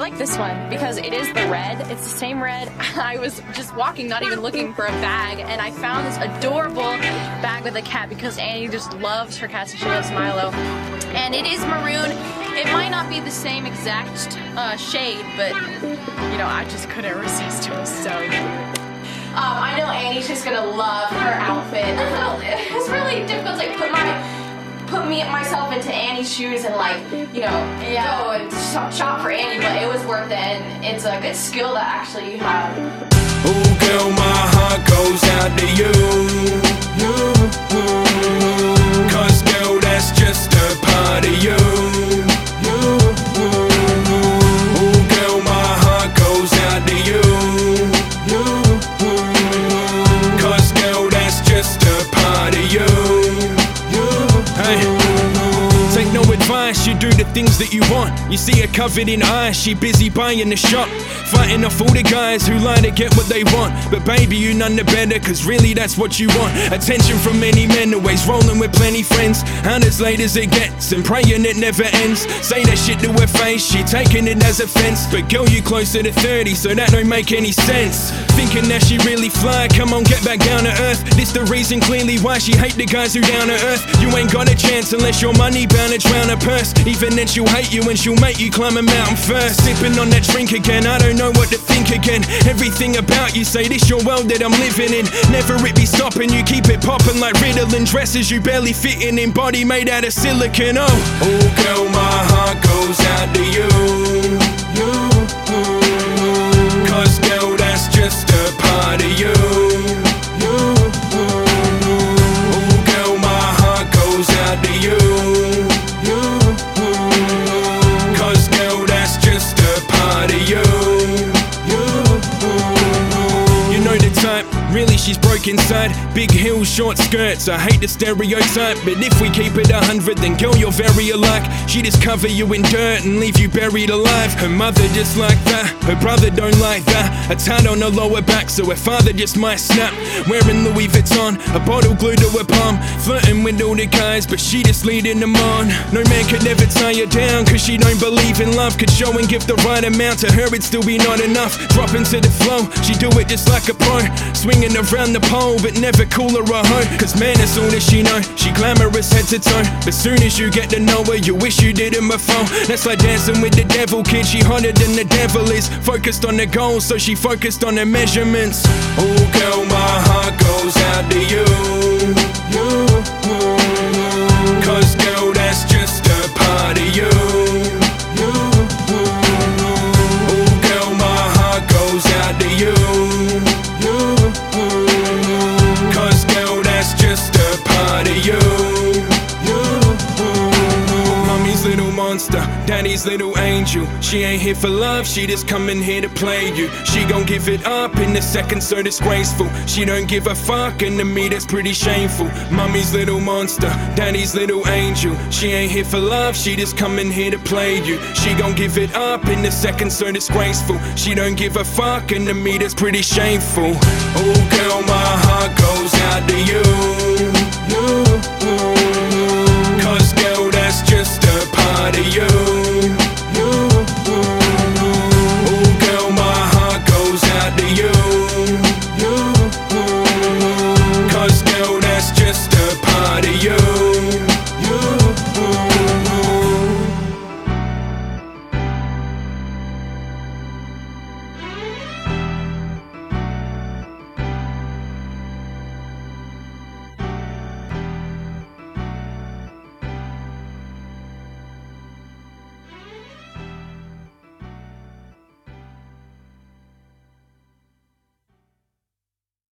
like 0.00 0.18
this 0.18 0.36
one 0.38 0.68
because 0.70 0.96
it 0.98 1.12
is 1.12 1.28
the 1.28 1.46
red. 1.48 1.80
It's 1.90 2.02
the 2.02 2.18
same 2.18 2.42
red. 2.42 2.68
I 2.96 3.18
was 3.18 3.40
just 3.52 3.74
walking, 3.76 4.08
not 4.08 4.22
even 4.22 4.40
looking 4.40 4.74
for 4.74 4.84
a 4.86 4.92
bag, 5.00 5.38
and 5.38 5.60
I 5.60 5.70
found 5.70 6.06
this 6.06 6.16
adorable 6.18 6.82
bag 7.42 7.64
with 7.64 7.76
a 7.76 7.82
cat 7.82 8.08
because 8.08 8.38
Annie 8.38 8.68
just 8.68 8.92
loves 8.94 9.36
her 9.38 9.48
cats 9.48 9.72
and 9.72 9.80
she 9.80 9.86
loves 9.86 10.10
Milo. 10.10 10.50
And 11.14 11.34
it 11.34 11.46
is 11.46 11.60
maroon. 11.66 12.10
It 12.56 12.66
might 12.72 12.90
not 12.90 13.08
be 13.08 13.20
the 13.20 13.30
same 13.30 13.66
exact 13.66 14.36
uh, 14.56 14.76
shade, 14.76 15.24
but 15.36 15.54
you 16.30 16.38
know, 16.38 16.46
I 16.46 16.66
just 16.70 16.88
couldn't 16.90 17.18
resist. 17.18 17.68
It 17.68 17.86
so. 17.86 18.10
Um, 19.34 19.40
I 19.42 19.76
know 19.76 19.86
Annie's 19.86 20.28
just 20.28 20.44
gonna 20.44 20.64
love 20.64 21.10
her 21.10 21.32
outfit. 21.42 21.84
it's 22.70 22.88
really 22.88 23.26
difficult 23.26 23.60
to 23.60 23.66
like, 23.66 23.76
put 23.76 23.90
my 23.90 24.04
put 24.86 25.08
me 25.08 25.24
myself 25.24 25.72
into 25.72 25.92
shoes 26.24 26.64
and 26.64 26.74
like 26.76 27.02
you 27.34 27.40
know 27.40 27.58
yeah. 27.82 28.22
go 28.22 28.30
and 28.32 28.50
shop, 28.72 28.92
shop 28.92 29.20
for 29.20 29.30
Annie, 29.30 29.60
but 29.60 29.82
it 29.82 29.88
was 29.88 30.04
worth 30.06 30.30
it, 30.30 30.32
and 30.32 30.84
it's 30.84 31.04
a 31.04 31.20
good 31.20 31.36
skill 31.36 31.74
that 31.74 31.86
actually 31.86 32.32
you 32.32 32.38
have. 32.38 32.74
Oh 33.46 33.76
girl, 33.80 34.10
my 34.10 34.48
heart 34.54 34.86
goes 34.88 35.22
out 35.24 35.58
to 35.58 35.66
you. 35.76 35.92
you. 37.98 38.03
Things 57.34 57.58
that 57.58 57.72
you 57.74 57.82
want. 57.92 58.14
You 58.30 58.38
see 58.38 58.60
her 58.60 58.66
covered 58.68 59.08
in 59.08 59.22
ice, 59.22 59.56
she 59.56 59.74
busy 59.74 60.08
buying 60.08 60.48
the 60.48 60.56
shop. 60.56 60.88
Fighting 61.26 61.64
off 61.64 61.80
all 61.80 61.92
the 61.92 62.02
guys 62.02 62.46
who 62.46 62.58
lie 62.58 62.80
to 62.80 62.90
get 62.90 63.14
what 63.16 63.26
they 63.26 63.44
want. 63.44 63.72
But 63.90 64.04
baby, 64.04 64.36
you 64.36 64.54
none 64.54 64.76
the 64.76 64.84
better, 64.84 65.18
cause 65.18 65.44
really 65.44 65.74
that's 65.74 65.96
what 65.96 66.20
you 66.20 66.28
want. 66.28 66.52
Attention 66.72 67.18
from 67.18 67.40
many 67.40 67.66
men, 67.66 67.94
always 67.94 68.26
rolling 68.26 68.58
with 68.58 68.72
plenty 68.72 69.02
friends. 69.02 69.42
And 69.64 69.84
as 69.84 70.00
late 70.00 70.20
as 70.20 70.36
it 70.36 70.50
gets, 70.50 70.92
and 70.92 71.04
praying 71.04 71.44
it 71.44 71.56
never 71.56 71.84
ends. 72.04 72.26
Say 72.44 72.64
that 72.64 72.78
shit 72.78 73.00
to 73.00 73.12
her 73.12 73.26
face, 73.26 73.64
she 73.64 73.82
taking 73.84 74.28
it 74.28 74.42
as 74.44 74.60
offense. 74.60 75.06
But 75.10 75.30
girl, 75.30 75.48
you 75.48 75.62
closer 75.62 76.02
to 76.02 76.12
30, 76.12 76.54
so 76.54 76.74
that 76.74 76.90
don't 76.90 77.08
make 77.08 77.32
any 77.32 77.52
sense. 77.52 78.10
Thinking 78.36 78.68
that 78.68 78.82
she 78.84 78.98
really 78.98 79.28
fly, 79.28 79.68
come 79.68 79.92
on, 79.92 80.04
get 80.04 80.24
back 80.24 80.40
down 80.40 80.64
to 80.64 80.74
earth. 80.84 81.02
This 81.16 81.32
the 81.32 81.44
reason 81.44 81.80
clearly 81.80 82.18
why 82.18 82.38
she 82.38 82.52
hate 82.52 82.74
the 82.74 82.86
guys 82.86 83.14
who 83.14 83.20
down 83.22 83.48
to 83.48 83.58
earth. 83.66 83.84
You 84.00 84.08
ain't 84.16 84.32
got 84.32 84.50
a 84.50 84.56
chance 84.56 84.92
unless 84.92 85.22
your 85.22 85.32
money 85.34 85.66
bound 85.66 85.92
to 85.92 85.98
drown 85.98 86.30
a 86.30 86.36
purse. 86.36 86.74
Even 86.86 87.16
then, 87.16 87.26
she'll 87.26 87.48
hate 87.48 87.72
you 87.72 87.82
and 87.88 87.98
she'll 87.98 88.20
make 88.20 88.38
you 88.38 88.50
climb 88.50 88.76
a 88.76 88.82
mountain 88.82 89.16
first. 89.16 89.64
Sipping 89.64 89.98
on 89.98 90.10
that 90.10 90.24
drink 90.24 90.52
again, 90.52 90.86
I 90.86 90.98
don't 91.16 91.34
know 91.34 91.40
what 91.40 91.48
to 91.50 91.58
think 91.58 91.90
again. 91.90 92.24
Everything 92.48 92.96
about 92.96 93.36
you 93.36 93.44
say 93.44 93.68
this 93.68 93.88
your 93.88 94.02
world 94.04 94.28
that 94.30 94.42
I'm 94.42 94.50
living 94.52 94.92
in. 94.92 95.06
Never 95.30 95.54
it 95.66 95.76
be 95.76 95.86
stopping 95.86 96.30
you, 96.30 96.42
keep 96.42 96.68
it 96.68 96.82
popping 96.82 97.20
like 97.20 97.36
Ritalin. 97.36 97.86
Dresses 97.86 98.28
you 98.30 98.40
barely 98.40 98.72
fitting 98.72 99.18
in, 99.18 99.30
body 99.32 99.64
made 99.64 99.88
out 99.88 100.04
of 100.04 100.12
silicon. 100.12 100.76
Oh, 100.78 100.86
oh 100.88 101.54
girl, 101.62 101.84
my 101.90 102.24
heart 102.32 102.60
goes 102.62 103.00
out 103.14 103.34
to 103.34 103.42
you. 103.44 103.68
you. 105.80 105.83
time 124.42 124.63
she's 124.74 125.18
broke 125.18 125.46
inside. 125.46 125.92
Big 126.14 126.30
heels, 126.32 126.68
short 126.68 126.98
skirts. 126.98 127.48
I 127.48 127.58
hate 127.58 127.80
the 127.80 127.86
stereotype, 127.86 128.76
but 128.84 128.98
if 128.98 129.20
we 129.20 129.30
keep 129.30 129.54
it 129.56 129.70
a 129.70 129.78
hundred, 129.78 130.18
then 130.18 130.36
girl, 130.36 130.56
you're 130.56 130.72
very 130.72 131.10
alike. 131.10 131.44
She 131.68 131.80
just 131.80 132.02
cover 132.02 132.26
you 132.26 132.52
in 132.54 132.62
dirt 132.62 133.04
and 133.04 133.20
leave 133.20 133.38
you 133.38 133.48
buried 133.48 133.90
alive. 133.90 134.32
Her 134.34 134.48
mother 134.48 134.82
just 134.88 135.16
like 135.16 135.38
that, 135.44 135.70
her 135.84 135.94
brother 136.00 136.28
don't 136.30 136.58
like 136.58 136.84
that. 136.86 137.30
A 137.30 137.36
tat 137.36 137.66
on 137.66 137.80
her 137.82 137.88
lower 137.88 138.22
back, 138.22 138.50
so 138.50 138.66
her 138.66 138.76
father 138.76 139.12
just 139.12 139.36
might 139.36 139.60
snap. 139.60 139.94
Wearing 140.28 140.64
Louis 140.64 140.88
Vuitton, 140.88 141.38
a 141.54 141.60
bottle 141.60 141.94
glued 141.94 142.18
to 142.18 142.28
her 142.30 142.44
palm. 142.44 142.78
Flirting 142.98 143.44
with 143.44 143.62
all 143.62 143.76
the 143.76 143.86
guys, 143.86 144.26
but 144.26 144.40
she 144.40 144.62
just 144.64 144.84
leading 144.84 145.20
them 145.20 145.36
on. 145.36 145.68
No 145.92 146.02
man 146.10 146.26
could 146.26 146.46
ever 146.46 146.66
tie 146.66 146.94
her 146.94 147.06
down, 147.06 147.46
cause 147.46 147.62
she 147.64 147.76
don't 147.76 148.00
believe 148.00 148.40
in 148.40 148.56
love. 148.56 148.76
Could 148.76 148.90
show 148.90 149.16
and 149.18 149.28
give 149.28 149.46
the 149.46 149.54
right 149.62 149.84
amount 149.84 150.18
to 150.20 150.32
her, 150.32 150.46
it'd 150.46 150.64
still 150.64 150.82
be 150.82 150.98
not 150.98 151.20
enough. 151.20 151.56
Drop 151.68 151.94
into 151.94 152.18
the 152.20 152.30
flow, 152.42 152.66
she 152.82 152.94
do 152.94 153.08
it 153.20 153.28
just 153.28 153.48
like 153.48 153.68
a 153.68 153.74
pro. 153.74 154.02
Swinging 154.34 154.63
around 154.72 155.04
around 155.04 155.12
the 155.12 155.20
pole, 155.20 155.58
but 155.60 155.78
never 155.80 156.04
call 156.04 156.30
her 156.30 156.42
a. 156.42 156.98
Cause 156.98 157.18
man, 157.18 157.36
that's 157.36 157.58
all 157.58 157.68
that 157.70 157.82
she 157.82 158.02
know. 158.02 158.20
She 158.36 158.52
glamorous 158.52 159.12
head 159.12 159.26
to 159.26 159.38
toe. 159.38 159.62
But 159.84 159.94
soon 159.94 160.22
as 160.22 160.38
you 160.38 160.50
get 160.50 160.70
to 160.70 160.80
know 160.80 161.04
her, 161.04 161.16
you 161.16 161.34
wish 161.34 161.60
you 161.60 161.72
didn't 161.72 162.08
before. 162.08 162.44
That's 162.66 162.86
like 162.86 162.98
dancing 162.98 163.40
with 163.40 163.54
the 163.54 163.64
devil, 163.64 164.02
kid. 164.02 164.26
She 164.26 164.40
hotter 164.40 164.72
than 164.72 164.96
the 164.96 165.04
devil 165.04 165.50
is. 165.50 165.68
Focused 165.84 166.24
on 166.24 166.36
the 166.36 166.46
goals, 166.46 166.84
so 166.86 166.96
she 166.98 167.14
focused 167.14 167.64
on 167.64 167.74
the 167.74 167.84
measurements. 167.84 168.62
Oh, 168.96 169.30
girl, 169.38 169.64
my 169.66 169.94
heart 170.08 170.34
goes 170.40 170.76
out 170.76 171.10
to 171.12 171.20
you. 171.20 171.44
Cause, 172.54 173.83
Daddy's 192.28 193.06
little 193.06 193.36
angel. 193.38 193.86
She 194.00 194.22
ain't 194.22 194.40
here 194.40 194.54
for 194.54 194.68
love, 194.68 195.06
she 195.06 195.26
just 195.26 195.46
coming 195.46 195.82
here 195.82 196.00
to 196.00 196.08
play 196.08 196.54
you. 196.54 196.68
She 196.84 197.04
gon' 197.06 197.24
give 197.24 197.48
it 197.48 197.64
up 197.66 197.96
in 197.96 198.16
a 198.16 198.22
second, 198.22 198.62
so 198.62 198.82
disgraceful. 198.82 199.48
She 199.66 199.84
don't 199.84 200.06
give 200.06 200.26
a 200.26 200.34
fuck, 200.34 200.82
and 200.82 200.98
to 200.98 201.04
me 201.04 201.28
that's 201.28 201.46
pretty 201.46 201.72
shameful. 201.72 202.26
Mommy's 202.50 202.92
little 202.94 203.20
monster, 203.20 203.68
daddy's 203.94 204.34
little 204.34 204.66
angel. 204.68 205.16
She 205.30 205.52
ain't 205.52 205.72
here 205.72 205.84
for 205.84 205.98
love, 205.98 206.36
she 206.36 206.56
just 206.56 206.76
coming 206.76 207.10
here 207.10 207.30
to 207.30 207.38
play 207.38 207.82
you. 207.84 208.00
She 208.14 208.34
gon' 208.34 208.54
give 208.54 208.78
it 208.78 208.94
up 208.94 209.26
in 209.26 209.44
a 209.44 209.50
second, 209.50 209.92
so 209.92 210.10
disgraceful. 210.12 210.78
She 210.96 211.14
don't 211.14 211.36
give 211.36 211.56
a 211.56 211.64
fuck, 211.64 212.12
and 212.12 212.26
to 212.26 212.34
me 212.34 212.58
that's 212.58 212.74
pretty 212.74 213.02
shameful. 213.02 213.72
Oh 214.16 214.48
girl, 214.50 214.82
my 214.82 215.10
heart 215.26 215.56
goes 215.58 215.94
out 216.10 216.28
to 216.28 217.30
you. 217.30 217.33